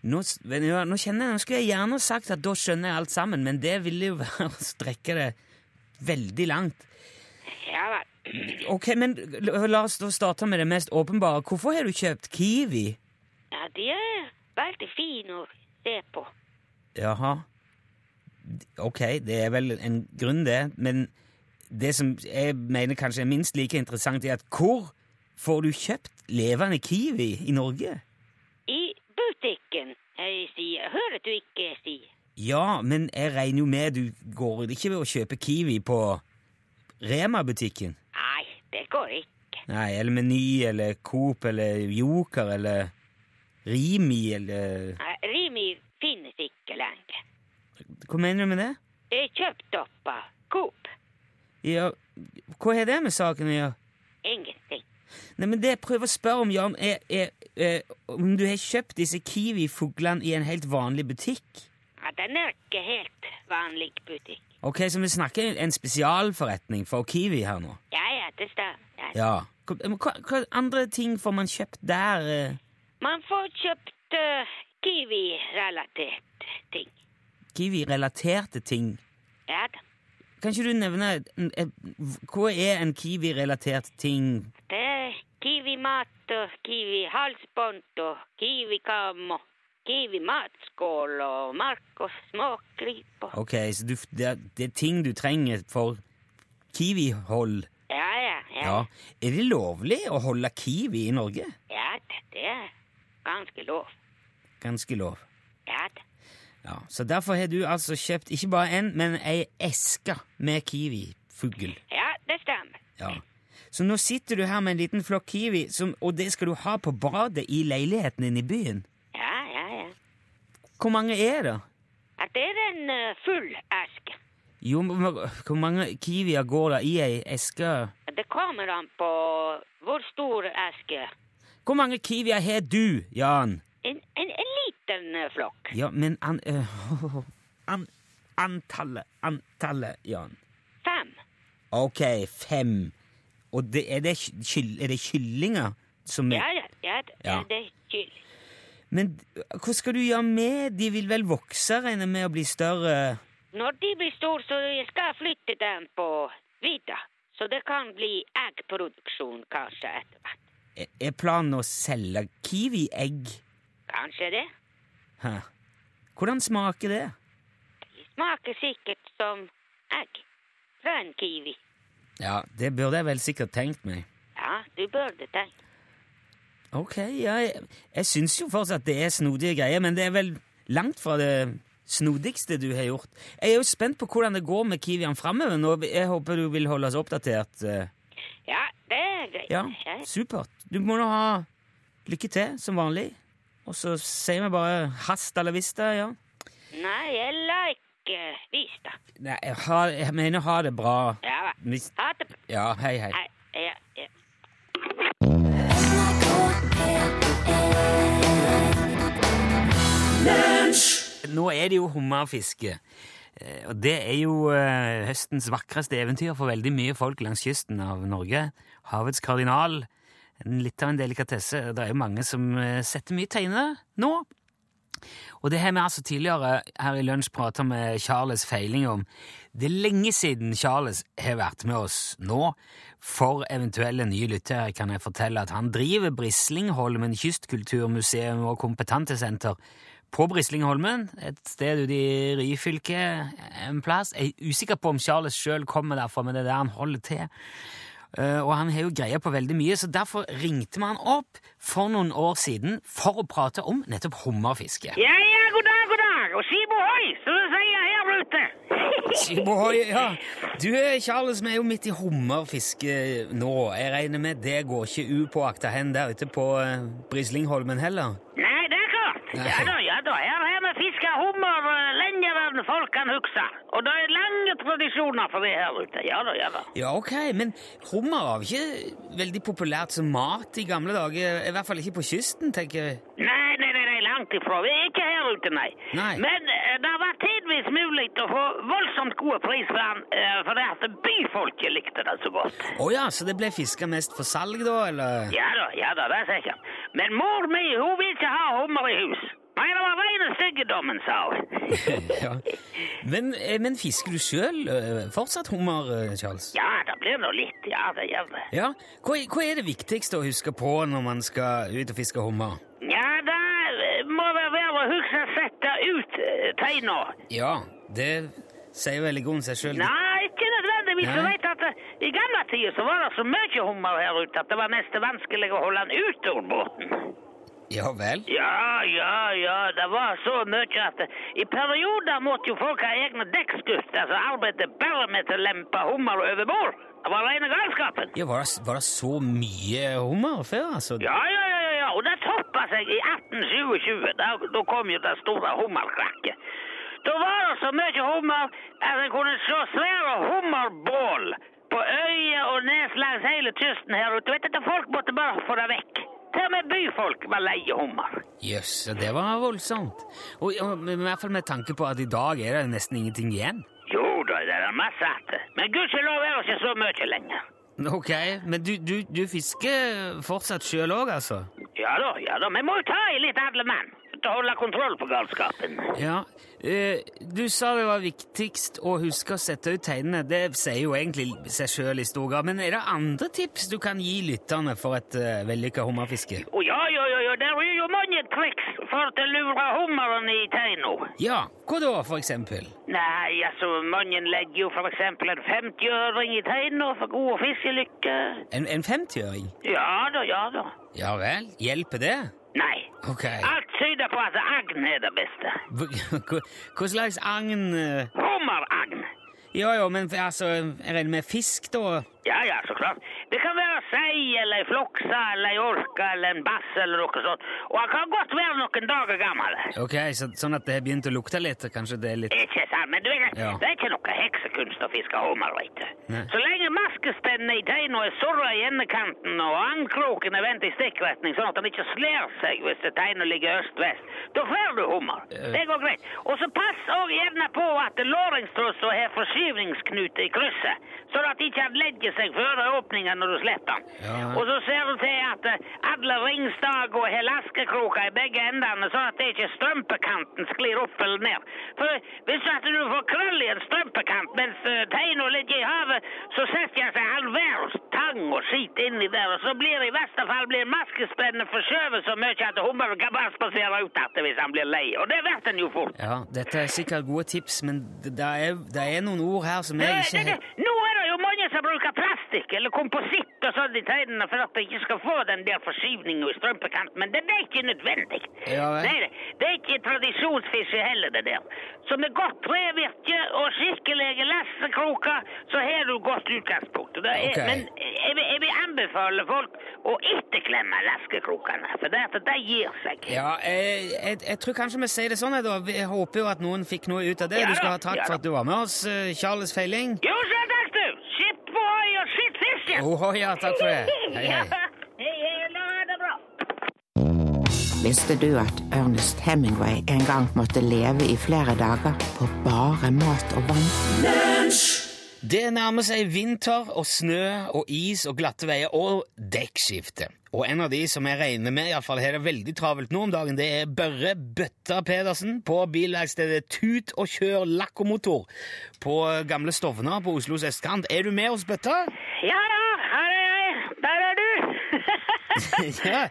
[0.02, 3.14] Nå, ja, nå kjenner jeg, nå skulle jeg gjerne sagt at da skjønner jeg alt
[3.14, 5.28] sammen, men det ville jo være å strekke det
[6.08, 6.88] veldig langt.
[7.70, 8.11] Ja vel.
[8.70, 11.42] Ok, men la oss da starte med det mest åpenbare.
[11.42, 12.98] Hvorfor har du kjøpt kiwi?
[13.52, 14.30] Ja, de er
[14.60, 15.48] veldig fine å
[15.84, 16.26] se på.
[16.98, 17.34] Jaha.
[18.80, 20.72] Ok, det er vel en grunn, det.
[20.78, 21.08] Men
[21.70, 24.92] det som jeg mener kanskje er minst like interessant, er at hvor
[25.40, 27.98] får du kjøpt levende kiwi i Norge?
[28.68, 28.82] I
[29.18, 30.90] butikken, jeg sier.
[30.94, 32.10] Hører du ikke jeg sier?
[32.38, 34.04] Ja, men jeg regner jo med du
[34.36, 35.98] går ikke ved å kjøpe kiwi på
[37.02, 37.98] Rema-butikken?
[38.72, 39.64] Det går ikke.
[39.68, 42.92] Nei, eller Meny eller Coop eller Joker eller
[43.68, 45.66] Rimi eller Nei, Rimi
[46.02, 47.26] finnes ikke lenger.
[48.08, 48.72] Hva mener du med det?
[49.12, 50.88] Det kjøpt opp av Coop.
[51.68, 51.92] Ja,
[52.58, 53.76] hva har det med saken å gjøre?
[54.26, 54.86] Ingenting.
[55.38, 57.82] Nei, men Det jeg prøver å spørre om, Jan, er, er, er
[58.12, 61.66] om du har kjøpt disse kiwifuglene i en helt vanlig butikk?
[62.02, 64.51] Ja, den er ikke helt vanlig butikk.
[64.64, 67.76] Ok, Så vi snakker en spesialforretning for kiwi her nå?
[67.94, 69.12] Ja, ja, det står Ja.
[69.16, 69.40] Ja.
[69.68, 72.20] Hva, hva, andre ting får man kjøpt der?
[72.46, 72.58] eh?
[73.02, 74.48] Man får kjøpt uh,
[74.84, 76.90] Kiwi-relaterte ting.
[77.58, 78.98] Kiwi-relaterte ting?
[79.50, 79.80] Ja da.
[80.42, 81.74] Kan ikke du nevne en-
[82.34, 84.54] Hva er en kiwi-relatert ting?
[84.70, 89.42] Det er kiwi-mat og kiwi-halsbånd og kiwi-kam og
[89.88, 93.34] kiwi-matskål og mark og småklyper.
[93.40, 95.98] Ok, så du, det, er, det er ting du trenger for
[96.78, 97.64] kiwihold?
[97.90, 98.68] Ja, ja, ja.
[98.68, 98.78] Ja.
[99.22, 101.48] Er det lovlig å holde kiwi i Norge?
[101.72, 101.90] Ja
[102.32, 102.70] det er
[103.26, 103.90] ganske lov.
[104.64, 105.20] Ganske lov.
[105.68, 106.06] Ja det.
[106.64, 111.74] Ja, Så derfor har du altså kjøpt ikke bare en, men ei eske med kiwifugl.
[111.92, 112.78] Ja, det stemmer.
[113.00, 113.16] Ja.
[113.72, 116.54] Så nå sitter du her med en liten flokk kiwi, som, og det skal du
[116.54, 118.84] ha på badet i leiligheten din i byen.
[120.82, 121.60] Hvor mange er det?
[122.34, 123.48] Det er en eh, full
[123.84, 124.18] eske.
[124.62, 127.72] Jo, men hvor mange kiwier går det i ei eske?
[128.18, 129.10] Det kommer an på
[129.86, 131.08] hvor stor eske.
[131.66, 133.62] Hvor mange kiwier har du, Jan?
[133.84, 135.74] En, en, en liten eh, flokk.
[135.76, 137.18] Ja, men an, uh,
[137.74, 137.88] an,
[138.38, 140.38] Antallet, antallet, Jan.
[140.86, 141.10] Fem.
[141.72, 142.92] Ok, fem.
[143.52, 144.16] Og det, er, det,
[144.82, 145.74] er det kyllinger
[146.06, 147.42] som Ja, ja, ja, det, Ja.
[147.50, 148.12] det er kyll.
[148.92, 149.14] Men
[149.56, 153.18] hva skal du gjøre med De vil vel vokse, regner med, å bli større?
[153.56, 156.08] Når de blir store, så jeg skal flytte dem på
[156.64, 157.00] vidda.
[157.40, 160.44] Så det kan bli eggproduksjon kanskje etter hvert.
[161.02, 163.32] Er- planen å selge kiwi-egg?
[163.92, 164.46] Kanskje det.
[165.24, 165.34] Hæ.
[166.16, 167.04] Hvordan smaker det?
[167.96, 169.48] De smaker sikkert som
[170.00, 170.22] egg
[170.84, 171.56] fra en kiwi.
[172.22, 174.06] Ja, det burde jeg vel sikkert tenkt meg.
[174.38, 175.68] Ja, du burde tenke.
[176.78, 177.66] Ok, ja, jeg,
[177.98, 180.30] jeg syns jo fortsatt det er snodige greier, men det er vel
[180.72, 181.60] langt fra det
[181.92, 183.10] snodigste du har gjort.
[183.42, 185.74] Jeg er jo spent på hvordan det går med Kiwian framover nå.
[185.84, 187.64] Jeg håper du vil holde oss oppdatert.
[187.68, 187.90] eh.
[188.48, 189.52] Ja, det er greit.
[189.52, 189.66] Ja,
[190.08, 190.50] supert.
[190.72, 191.42] Du må nå ha
[192.08, 193.10] lykke til, som vanlig.
[193.68, 196.08] Og så sier vi bare hasta la vista, ja.
[196.72, 198.96] Nei, jeg liker vista.
[199.20, 200.96] Nei, jeg, har, jeg mener ha det bra.
[201.28, 202.42] Ja, ha det bra.
[202.50, 203.12] Ja, hei, hei.
[203.20, 204.08] Hei, ja, ja.
[211.32, 212.76] Nå er det jo hummerfiske.
[213.40, 217.80] Eh, Og det er jo eh, høstens vakreste eventyr for veldig mye folk langs kysten
[217.84, 218.50] av Norge.
[218.92, 219.86] Havets kardinal.
[220.46, 221.68] Litt av en delikatesse.
[221.76, 224.12] Det er jo mange som eh, setter mye teiner nå.
[225.42, 229.06] Og det har vi altså tidligere her i lunsj prata med Charles Feiling om.
[229.52, 232.54] Det er lenge siden Charles har vært med oss nå.
[233.02, 239.58] For eventuelle nye lyttere kan jeg fortelle at han driver Brislingholmen kystkulturmuseum og kompetansesenter
[240.12, 243.00] på Brislingholmen, et sted ute i Ryfylke
[243.68, 244.12] en plass.
[244.12, 247.04] Jeg er usikker på om Charles sjøl kommer derfra, men det er der han holder
[247.08, 247.30] til.
[248.20, 251.40] Eh, og han har jo greie på veldig mye, så derfor ringte vi han opp
[251.62, 254.92] for noen år siden for å prate om nettopp hummerfiske.
[255.00, 256.36] Ja, ja, god dag, god dag.
[256.40, 258.44] Og Sibo hoi, som du sier her ute.
[259.22, 260.06] Sibohoi, ja.
[260.62, 260.70] Du,
[261.04, 262.96] Charles, vi er jo midt i hummerfiske
[263.36, 263.54] nå.
[263.78, 268.18] Jeg regner med det går ikke upåakta hen der ute på eh, Brislingholmen heller?
[268.40, 269.32] Nei, det er klart.
[269.40, 270.18] Ja da, ja da.
[270.20, 271.92] Her har vi fiska hummer eh,
[272.68, 273.46] folk kan huske.
[273.76, 276.04] Og det er lange tradisjoner for det her ute.
[276.08, 276.64] Ja da, ja da.
[276.78, 277.54] Ja, ok, men
[277.92, 281.42] hummer var ikke veldig populært som mat i gamle dager.
[281.48, 283.00] I hvert fall ikke på kysten, tenker jeg.
[283.22, 284.62] Nei, nei, nei, langt ifra.
[284.66, 285.70] Vi er ikke her ute, nei.
[285.98, 286.14] Nei.
[286.22, 290.04] Men eh, det var tidvis mulig å få voldsomt gode priser for den,
[290.48, 292.66] for det at byfolket likte det så godt.
[292.82, 295.30] Å ja, så det ble fiska mest for salg, da, eller?
[295.36, 296.72] Ja da, ja da, det er sikkert.
[296.98, 299.21] Men mor mi, hun vil ikke ha hummer i hus.
[299.62, 301.44] Nei, det var rene styggedommen, sa hun.
[302.26, 302.34] ja.
[303.14, 304.66] Men, eh, men fisker du sjøl
[305.14, 306.50] fortsatt hummer, eh, Charles?
[306.58, 308.44] Ja, det blir nå litt, ja, det gjør det.
[308.58, 308.74] Ja.
[309.06, 312.58] Hva, hva er det viktigste å huske på når man skal ut og fiske hummer?
[312.82, 313.40] Ja, det
[313.88, 316.98] eh, må være å huske å sette ut eh, teina.
[317.34, 317.54] Ja,
[317.94, 318.12] det
[318.74, 319.78] sier vel i grunnen seg sjøl.
[319.78, 321.12] Nei, ikke nødvendigvis.
[321.14, 324.42] Du vet at eh, I gamle tider så var det så mye hummer her ute
[324.42, 326.96] at det var nesten vanskelig å holde den ut av båten.
[327.72, 328.24] Ja vel?
[328.28, 331.00] Ja, ja, ja, det var så mye at
[331.40, 336.24] i perioder måtte jo folk ha egne dekkskutt, altså arbeidet bare med å lempe hummer
[336.26, 336.82] over bord.
[337.04, 338.12] Det var rene galskapen.
[338.20, 341.00] Ja, var det, var det så mye hummer før, altså?
[341.02, 341.88] Ja, ja, ja, ja, ja.
[341.96, 344.12] og det toppa seg i 1827.
[344.20, 346.52] Da, da kom jo det store hummerkrakket.
[347.08, 348.52] Da var det så mye hummer
[348.86, 351.34] at en kunne slå svære hummerbål
[351.74, 354.36] på øyer og nes langs hele kysten her ute.
[354.36, 356.04] Vet du, at folk måtte bare få det vekk.
[356.32, 358.20] Til og med byfolk var leie hummer.
[358.44, 360.04] Jøss, det var voldsomt.
[360.40, 363.34] Og, og i hvert fall med tanke på at i dag er det nesten ingenting
[363.36, 363.64] igjen.
[363.94, 365.48] Jo da, det er masse igjen.
[365.60, 367.50] Men gudskjelov er det ikke så mye lenger.
[367.98, 368.12] Ok,
[368.46, 371.42] men du, du, du fisker fortsatt sjøl òg, altså?
[371.80, 372.52] Ja da, ja da.
[372.54, 373.90] Vi må jo ta i litt alle mann
[374.22, 375.78] til å holde kontroll på galskapen.
[376.00, 376.22] Ja.
[376.64, 380.24] eh, du sa det var viktigst å huske å sette ut tegnene.
[380.28, 382.48] Det sier jo egentlig seg sjøl i stor grad.
[382.50, 386.44] Men er det andre tips du kan gi lytterne for et uh, vellykka hummerfiske?
[386.48, 390.42] Å ja, ja, ja, ja, det er jo mange triks for å lure hummeren i
[390.54, 390.94] teina.
[391.22, 392.68] Ja, hva da, for eksempel?
[392.92, 398.18] Nei, altså, mange legger jo for eksempel en 50-øring i teina for god fiskelykke.
[398.58, 399.50] En, en femtiøring?
[399.68, 400.68] Ja da, ja da.
[400.98, 401.48] Ja vel?
[401.64, 402.18] Hjelper det?
[402.60, 402.78] Nei.
[403.08, 403.24] Ok.
[403.26, 403.71] Alt
[404.14, 405.48] på at agn er det beste.
[405.78, 409.04] Hva, slags agn eh, Hummeragn.
[409.62, 412.02] Ja, ja, men altså, jeg regner med fisk, da?
[412.26, 413.00] Ja, ja, så klart.
[413.32, 417.24] Det kan være sei eller ei floksa eller ei orka eller en bass eller noe
[417.26, 417.46] sånt.
[417.70, 419.58] Og han kan godt være noen dager gammel.
[419.84, 421.66] Ok, så, Sånn at det har begynt å lukte litt?
[421.76, 423.52] Kanskje det er litt Ikke sant, men du vet, Ja.
[423.60, 425.86] det er ikke noe heksekunst å fiske hummer, veit du.
[426.32, 431.36] Så lenge maskespennene i teina er surra i endekanten og andkroken er vendt i stikkretning,
[431.38, 434.04] sånn at han ikke slår seg hvis teina ligger øst-vest,
[434.36, 435.22] da får du hummer.
[435.30, 436.08] Det går greit.
[436.26, 441.62] Og så pass òg gjerne på at låringstrussa har forskyvningsknute i krysset, sånn at ikke
[441.68, 444.32] han legger seg før åpningen når du slipper Ja.
[444.38, 449.10] Og så ser du til at eh, alle ringstager og helaskekroker i begge endene, sånn
[449.10, 451.50] at det ikke strømpekanten sklir opp eller ned.
[451.80, 456.10] For hvis at du får krøll i en strømpekant mens uh, teina ligger i havet,
[456.38, 460.26] så setter seg all verdens tang og skit inni der, og så blir i verste
[460.30, 464.56] fall blir maskespennet forskjøvet så mye at hummeren kan bare spasere ut igjen hvis han
[464.56, 464.88] blir lei.
[465.02, 465.98] Og det vet han jo fort.
[466.00, 469.62] Ja, dette er sikkert gode tips, men det det er, det er noen ord her
[469.66, 470.71] som jeg Det, ikke det,
[472.32, 475.60] plastikk eller kompositt og sånn i tegnene for at det ikke skal få den der
[475.66, 478.22] forskyvningen i strømpekanten, men det er ikke nødvendig.
[478.48, 478.86] Ja vel.
[478.88, 481.42] Nei, det, det er ikke tradisjonsfiske heller, det der.
[481.90, 486.96] Så med godt trevirke og skikkelige lessekroker, så har du godt utgangspunkt.
[487.02, 487.48] Det er, okay.
[487.50, 492.72] Men jeg jeg vil anbefale folk å ikke klemme laskekrokene, for det, at det gir
[492.86, 493.06] seg.
[493.12, 495.36] Ja, jeg, jeg, jeg tror kanskje vi sier det sånn.
[495.46, 495.58] da.
[495.68, 497.42] Jeg håper jo at noen fikk noe ut av det.
[497.44, 499.98] Ja Du skal ha takk ja for at du var med oss, eh, Charles Feiling.
[500.06, 500.86] Jo, så takk du!
[501.16, 502.21] Skip høy og skitt
[502.72, 502.86] fisken!
[502.86, 503.88] Oh, ja, takk for det.
[504.16, 504.46] Hei, hei.
[504.98, 506.14] Hei, la det bra.
[507.82, 513.36] Visste du at Ernest Hemingway en gang måtte leve i flere dager på bare mat
[513.36, 513.68] og vann?
[515.22, 520.08] Det nærmer seg vinter og snø og is og glatte veier og dekkskifte.
[520.32, 522.94] Og en av de som jeg regner med i alle fall har det veldig travelt
[522.94, 528.26] nå om dagen, det er Børre Bøtta Pedersen på bilverkstedet Tut og Kjør Lakkomotor
[528.82, 528.98] på
[529.30, 530.90] gamle Stovner på Oslos østkant.
[530.90, 531.84] Er du med oss, Bøtta?
[532.26, 533.56] Ja, ja, her er jeg.
[533.86, 534.30] Der er du.
[535.94, 536.02] ja.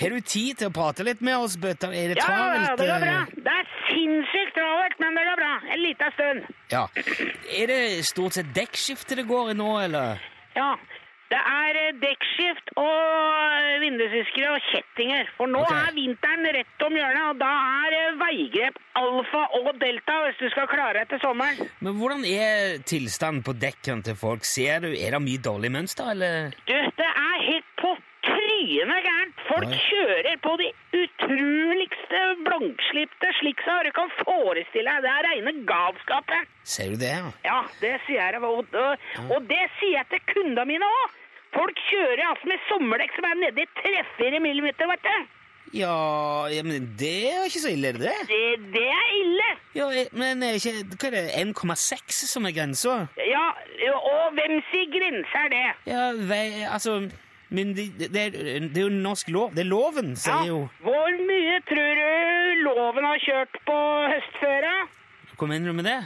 [0.00, 1.92] Har du tid til å prate litt med oss, Bøtta?
[1.92, 3.18] Er det Ja, ja, det går bra.
[3.22, 3.36] eh?
[3.46, 5.52] Det er sinnssykt travelt, men det går bra.
[5.74, 6.50] En liten stund.
[6.72, 6.86] Ja.
[7.60, 10.22] Er det stort sett dekkskifte det går i nå, eller?
[10.56, 10.74] Ja,
[11.32, 12.96] det er eh, dekkskift og
[13.56, 15.30] eh, vindusviskere og kjettinger.
[15.38, 15.86] For nå okay.
[15.86, 17.52] er vinteren rett om hjørnet, og da
[17.88, 21.70] er veigrep alfa og delta hvis du skal klare deg til sommeren.
[21.84, 24.44] Men hvordan er tilstanden på dekkene til folk?
[24.44, 26.52] Ser du, Er det mye dårlig mønster, eller?
[26.68, 27.08] Du, det
[28.72, 29.40] trynet gærent.
[29.48, 35.04] Folk kjører på de utroligste blankslipte slik som du kan forestille deg.
[35.04, 36.48] Det er reine galskapen.
[36.64, 37.12] Ser du det?
[37.12, 37.32] ja?
[37.44, 38.40] Ja, det sier jeg.
[38.42, 38.64] Og,
[39.28, 41.20] og, det sier jeg til kundene mine òg.
[41.52, 45.16] Folk kjører altså med sommerdekk som er nede i 3-4 millimeter, vet du.
[45.72, 45.96] Ja,
[46.52, 48.14] ja, men det er ikke så ille, det det?
[48.74, 49.50] Det, er ille.
[49.76, 52.96] Ja, eh, men er ikke, hva er det, 1,6 som er grensa?
[53.20, 53.44] Ja,
[53.96, 55.68] og hvem sier grense er det?
[55.88, 56.98] Ja, vei, altså
[57.52, 58.30] Men det, det, er,
[58.72, 59.52] det er jo norsk lov.
[59.56, 63.76] Det er loven, sier jo Hvor mye tror du loven har kjørt på
[64.14, 64.72] høstføre?
[65.36, 65.98] Hva mener du med det?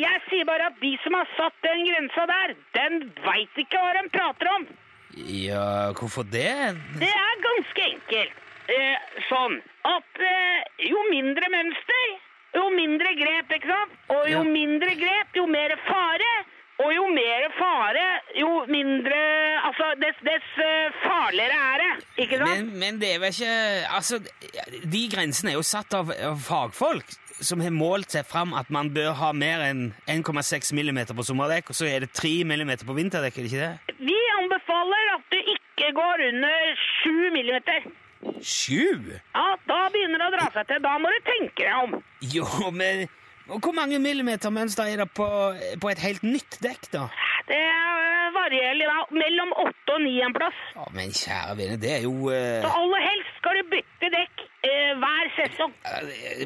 [0.00, 3.94] Jeg sier bare at de som har satt den grensa der, den veit ikke hva
[3.96, 4.68] de prater om.
[5.26, 6.52] Ja, hvorfor det?
[7.00, 8.36] Det er ganske enkelt.
[8.70, 9.56] Eh, sånn
[9.90, 12.04] at eh, jo mindre mønster,
[12.54, 13.96] jo mindre grep, ikke sant?
[14.14, 14.46] Og jo Ja.
[14.46, 16.30] mindre grep, jo mer fare.
[16.80, 18.04] Og jo mer fare,
[18.40, 19.18] jo mindre
[19.60, 21.90] Altså, dess, dess eh, farligere er det,
[22.24, 22.52] ikke sant?
[22.52, 23.56] Men, men det er vel ikke
[23.96, 24.20] Altså,
[24.94, 28.90] de grensene er jo satt av, av fagfolk som har målt seg fram at man
[28.92, 32.96] bør ha mer enn 1,6 mm på sommerdekk, og så er det 3 mm på
[32.98, 33.96] vinterdekk, er det ikke det?
[34.10, 37.88] Vi anbefaler at du ikke går under 7 millimeter.
[38.44, 39.16] Sju?
[39.32, 40.82] Ja, da begynner det å dra seg til.
[40.84, 41.96] Da må du tenke deg om.
[42.20, 42.44] Jo,
[42.76, 43.06] men
[43.50, 45.26] og Hvor mange millimeter mønster er det på,
[45.82, 47.08] på et helt nytt dekk, da?
[47.50, 47.60] Det
[48.34, 49.06] varierer litt, da.
[49.16, 50.58] mellom 8 og 9 en plass.
[50.76, 52.62] Ja, Men kjære vene, det er jo uh...
[52.62, 55.74] Så aller helst skal du bytte dekk uh, hver sesong.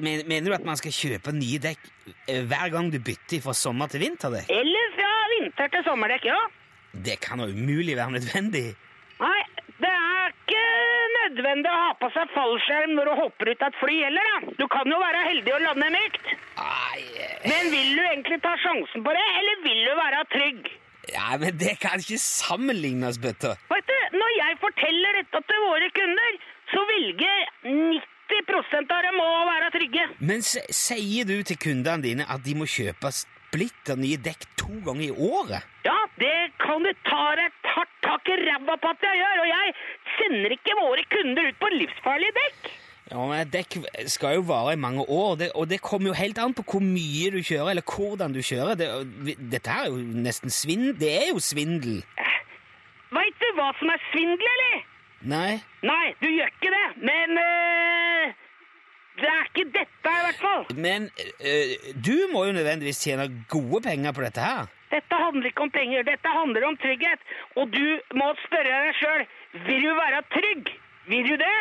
[0.06, 1.90] men, Mener du at man skal kjøpe nye dekk
[2.28, 4.48] eh, hver gang du bytter fra sommer til vinterdekk?
[4.54, 6.40] Eller fra vinter til sommerdekk, ja.
[7.04, 8.66] Det kan da umulig være nødvendig.
[9.20, 9.40] Nei,
[9.82, 10.62] det er ikke
[11.18, 14.54] nødvendig å ha på seg fallskjerm når du hopper ut av et fly heller, da.
[14.60, 16.34] Du kan jo være heldig og lande mykt.
[16.74, 20.72] Eh, Men vil du egentlig ta sjansen på det, eller vil du være trygg?
[21.12, 23.50] ja, men det kan ikke sammenlignes, Bøtta.
[23.70, 26.38] Vet du, når jeg forteller dette til våre kunder,
[26.72, 30.06] så velger 90 av dem å være trygge.
[30.18, 35.04] Men sier du til kundene dine at de må kjøpe splitter nye dekk to ganger
[35.10, 35.68] i året?
[35.84, 36.32] Ja, det
[36.64, 39.76] kan du ta deg et hardt tak i ræva på at jeg gjør, og jeg
[40.16, 42.72] sender ikke våre kunder ut på livsfarlige dekk.
[43.10, 43.76] Ja, men Dekk
[44.08, 46.80] skal jo vare i mange år, det, og det kommer jo helt an på hvor
[46.80, 48.78] mye du kjører, eller hvordan du kjører.
[48.80, 50.94] Det, dette er jo nesten svindel.
[51.00, 52.00] Det er jo svindel.
[53.14, 54.80] Veit du hva hva som er svindel, eller?
[55.32, 55.52] Nei.
[55.86, 58.32] Nei, du gjør ikke det, men øh,
[59.20, 60.66] det er ikke dette i hvert fall.
[60.76, 61.06] Men
[61.40, 64.66] øh, du må jo nødvendigvis tjene gode penger på dette her.
[64.92, 67.24] Dette handler ikke om penger, dette handler om trygghet.
[67.56, 67.86] Og du
[68.20, 69.24] må spørre deg sjøl,
[69.68, 70.74] vil du være trygg?
[71.08, 71.56] Vil du det?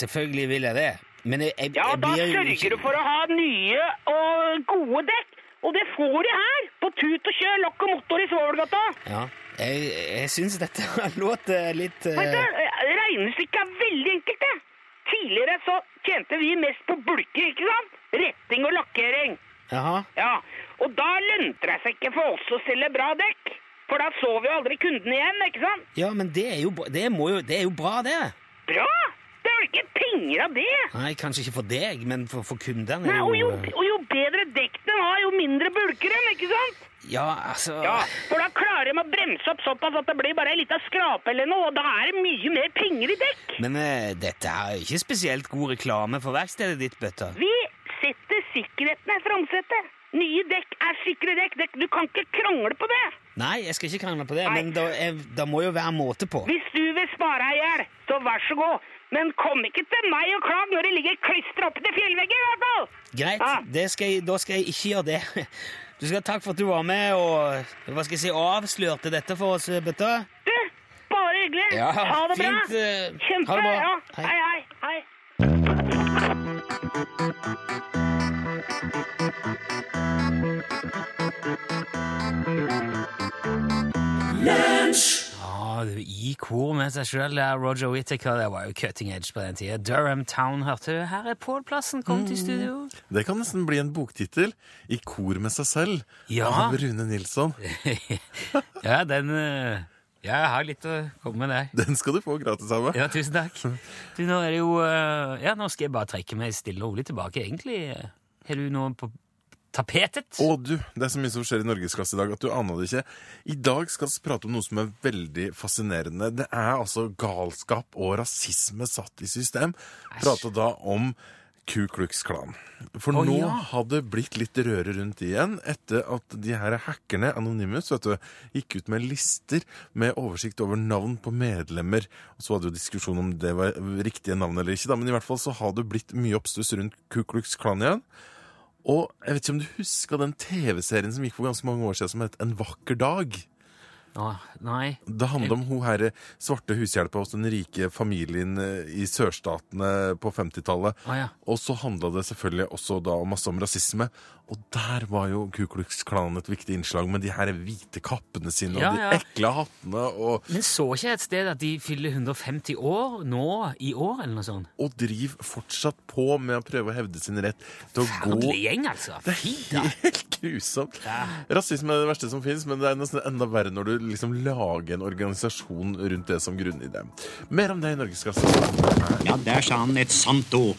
[0.00, 0.92] Selvfølgelig vil jeg det.
[1.26, 5.42] Men jeg, jeg, Ja, jeg da sørger du for å ha nye og gode dekk.
[5.66, 8.82] Og det får de her, på Tut og Kjør, lokk og motor i Svovelgata.
[9.08, 9.22] Ja,
[9.58, 9.88] jeg,
[10.20, 10.84] jeg syns dette
[11.22, 12.20] låter litt uh...
[12.20, 14.54] Regnestykket er veldig enkelt, det.
[15.10, 17.98] Tidligere så tjente vi mest på bulker, ikke sant?
[18.20, 19.36] Retting og lakkering.
[19.72, 20.00] Jaha.
[20.18, 20.32] Ja,
[20.84, 23.56] og da lønte det seg ikke for oss å selge bra dekk.
[23.90, 25.90] For da så vi jo aldri kunden igjen, ikke sant?
[25.98, 28.18] Ja, men det er jo, det jo, det er jo bra, det.
[28.70, 28.90] Bra!
[29.46, 30.70] Det er vel ikke penger av det?
[30.96, 33.06] Nei, kanskje ikke for deg, men for, for kundene.
[33.06, 36.50] Nei, og jo, jo, og jo bedre dekk den har, jo mindre bulker den, ikke
[36.50, 36.82] sant?
[37.06, 40.56] Ja, altså Ja, for da klarer de å bremse opp såpass at det blir bare
[40.56, 43.58] ei lita skrape eller noe, og da er det mye mer penger i dekk.
[43.62, 47.30] Men uh, dette er jo ikke spesielt god reklame for verkstedet ditt, Bøtta.
[47.38, 47.52] Vi
[48.00, 49.94] setter sikkerheten i framsetet.
[50.16, 51.78] Nye dekk er sikre dekk.
[51.78, 53.04] Du kan ikke krangle på det.
[53.36, 54.54] Nei, jeg skal ikke krangle på det, Nei.
[54.62, 54.84] men da,
[55.36, 56.40] da må jo være måte på.
[56.48, 58.86] Hvis du vil spare i hjel, så vær så god.
[59.12, 62.46] Men kom ikke til meg og klag når det ligger klistra oppi til fjellveggen, i
[62.48, 62.86] hvert fall!
[63.20, 63.52] Greit, Ja.
[63.76, 65.20] det skal jeg, da skal jeg ikke gjøre det.
[65.96, 67.64] Du skal ha takk for at du var med og
[67.96, 70.10] hva skal jeg si, avslørte dette for oss, Bøtta.
[70.44, 70.52] Du,
[71.08, 71.70] bare hyggelig.
[71.72, 72.50] Ja, ha det bra.
[72.66, 73.48] fint, eh, Kjempe.
[73.48, 73.72] ha det bra.
[73.80, 73.94] Ja.
[74.18, 74.24] Hei.
[74.28, 76.06] Hei, hei, hei.
[85.84, 88.38] Du, I kor med seg sjøl, Roger Whittaker.
[88.40, 89.76] Det var jo cutting edge på den tida.
[89.76, 91.00] Durham Town, hørte du?
[91.10, 92.76] Her er Pål Plassen, kom til studio.
[93.12, 94.54] Det kan nesten bli en boktittel.
[94.88, 96.48] I kor med seg selv Ja.
[96.48, 97.52] av Rune Nilsson.
[98.86, 99.84] ja, den eh,
[100.26, 101.68] Ja, jeg har litt å komme med der.
[101.86, 102.96] Den skal du få gratis av meg.
[102.98, 103.58] Ja, tusen takk.
[104.16, 106.94] Du, nå er det jo eh, Ja, nå skal jeg bare trekke meg stille og
[106.96, 107.44] rolig tilbake.
[107.44, 107.82] Egentlig
[108.48, 109.10] har du noe på
[109.76, 110.40] tapetet.
[110.42, 112.80] Å du, det er så mye som skjer i Norgesklasse i dag at du aner
[112.80, 113.06] det ikke.
[113.52, 116.32] I dag skal vi prate om noe som er veldig fascinerende.
[116.42, 119.76] Det er altså galskap og rasisme satt i system.
[120.20, 121.12] Prate da om
[121.66, 122.54] Ku Klux Klan.
[122.94, 123.48] For oh, nå ja.
[123.72, 128.28] har det blitt litt røre rundt igjen etter at de her hackerne, Anonymous, vet du,
[128.54, 129.66] gikk ut med lister
[129.98, 132.06] med oversikt over navn på medlemmer.
[132.38, 133.74] Og så hadde jo diskusjon om det var
[134.06, 136.76] riktige navn eller ikke, da, men i hvert fall så har det blitt mye oppstuss
[136.78, 138.04] rundt Ku Klux Klan igjen.
[138.86, 141.98] Og jeg vet ikke om du husker den TV-serien som gikk for ganske mange år
[141.98, 143.34] siden som het En vakker dag?
[144.16, 144.30] Å,
[144.64, 144.96] nei.
[145.04, 146.06] Det handler om hun her
[146.40, 150.96] svarte hushjelpa hos den rike familien eh, i sørstatene på 50-tallet.
[151.04, 151.26] Ah, ja.
[151.44, 154.08] Og så handla det selvfølgelig også da masse om rasisme.
[154.46, 158.52] Og der var jo Ku Klux Klan et viktig innslag med de her hvite kappene
[158.54, 159.08] sine Ja, og de ja.
[159.18, 160.02] ekle hattene.
[160.22, 163.46] Og, Men så ikke jeg et sted at de fyller 150 år nå
[163.82, 164.68] i år, eller noe sånt?
[164.78, 167.58] og driver fortsatt på med å prøve å hevde sin rett
[167.94, 169.18] til å gå Ferdelig gjeng, altså.
[169.26, 171.00] Det er helt grusomt.
[171.58, 174.36] Rasisme er det verste som fins, men det er nesten enda verre når du liksom
[174.46, 177.02] lager en organisasjon rundt det som grunnidé.
[177.50, 178.46] Mer om det i Norgesklasse.
[179.26, 180.78] Ja, der sa han et sant ord.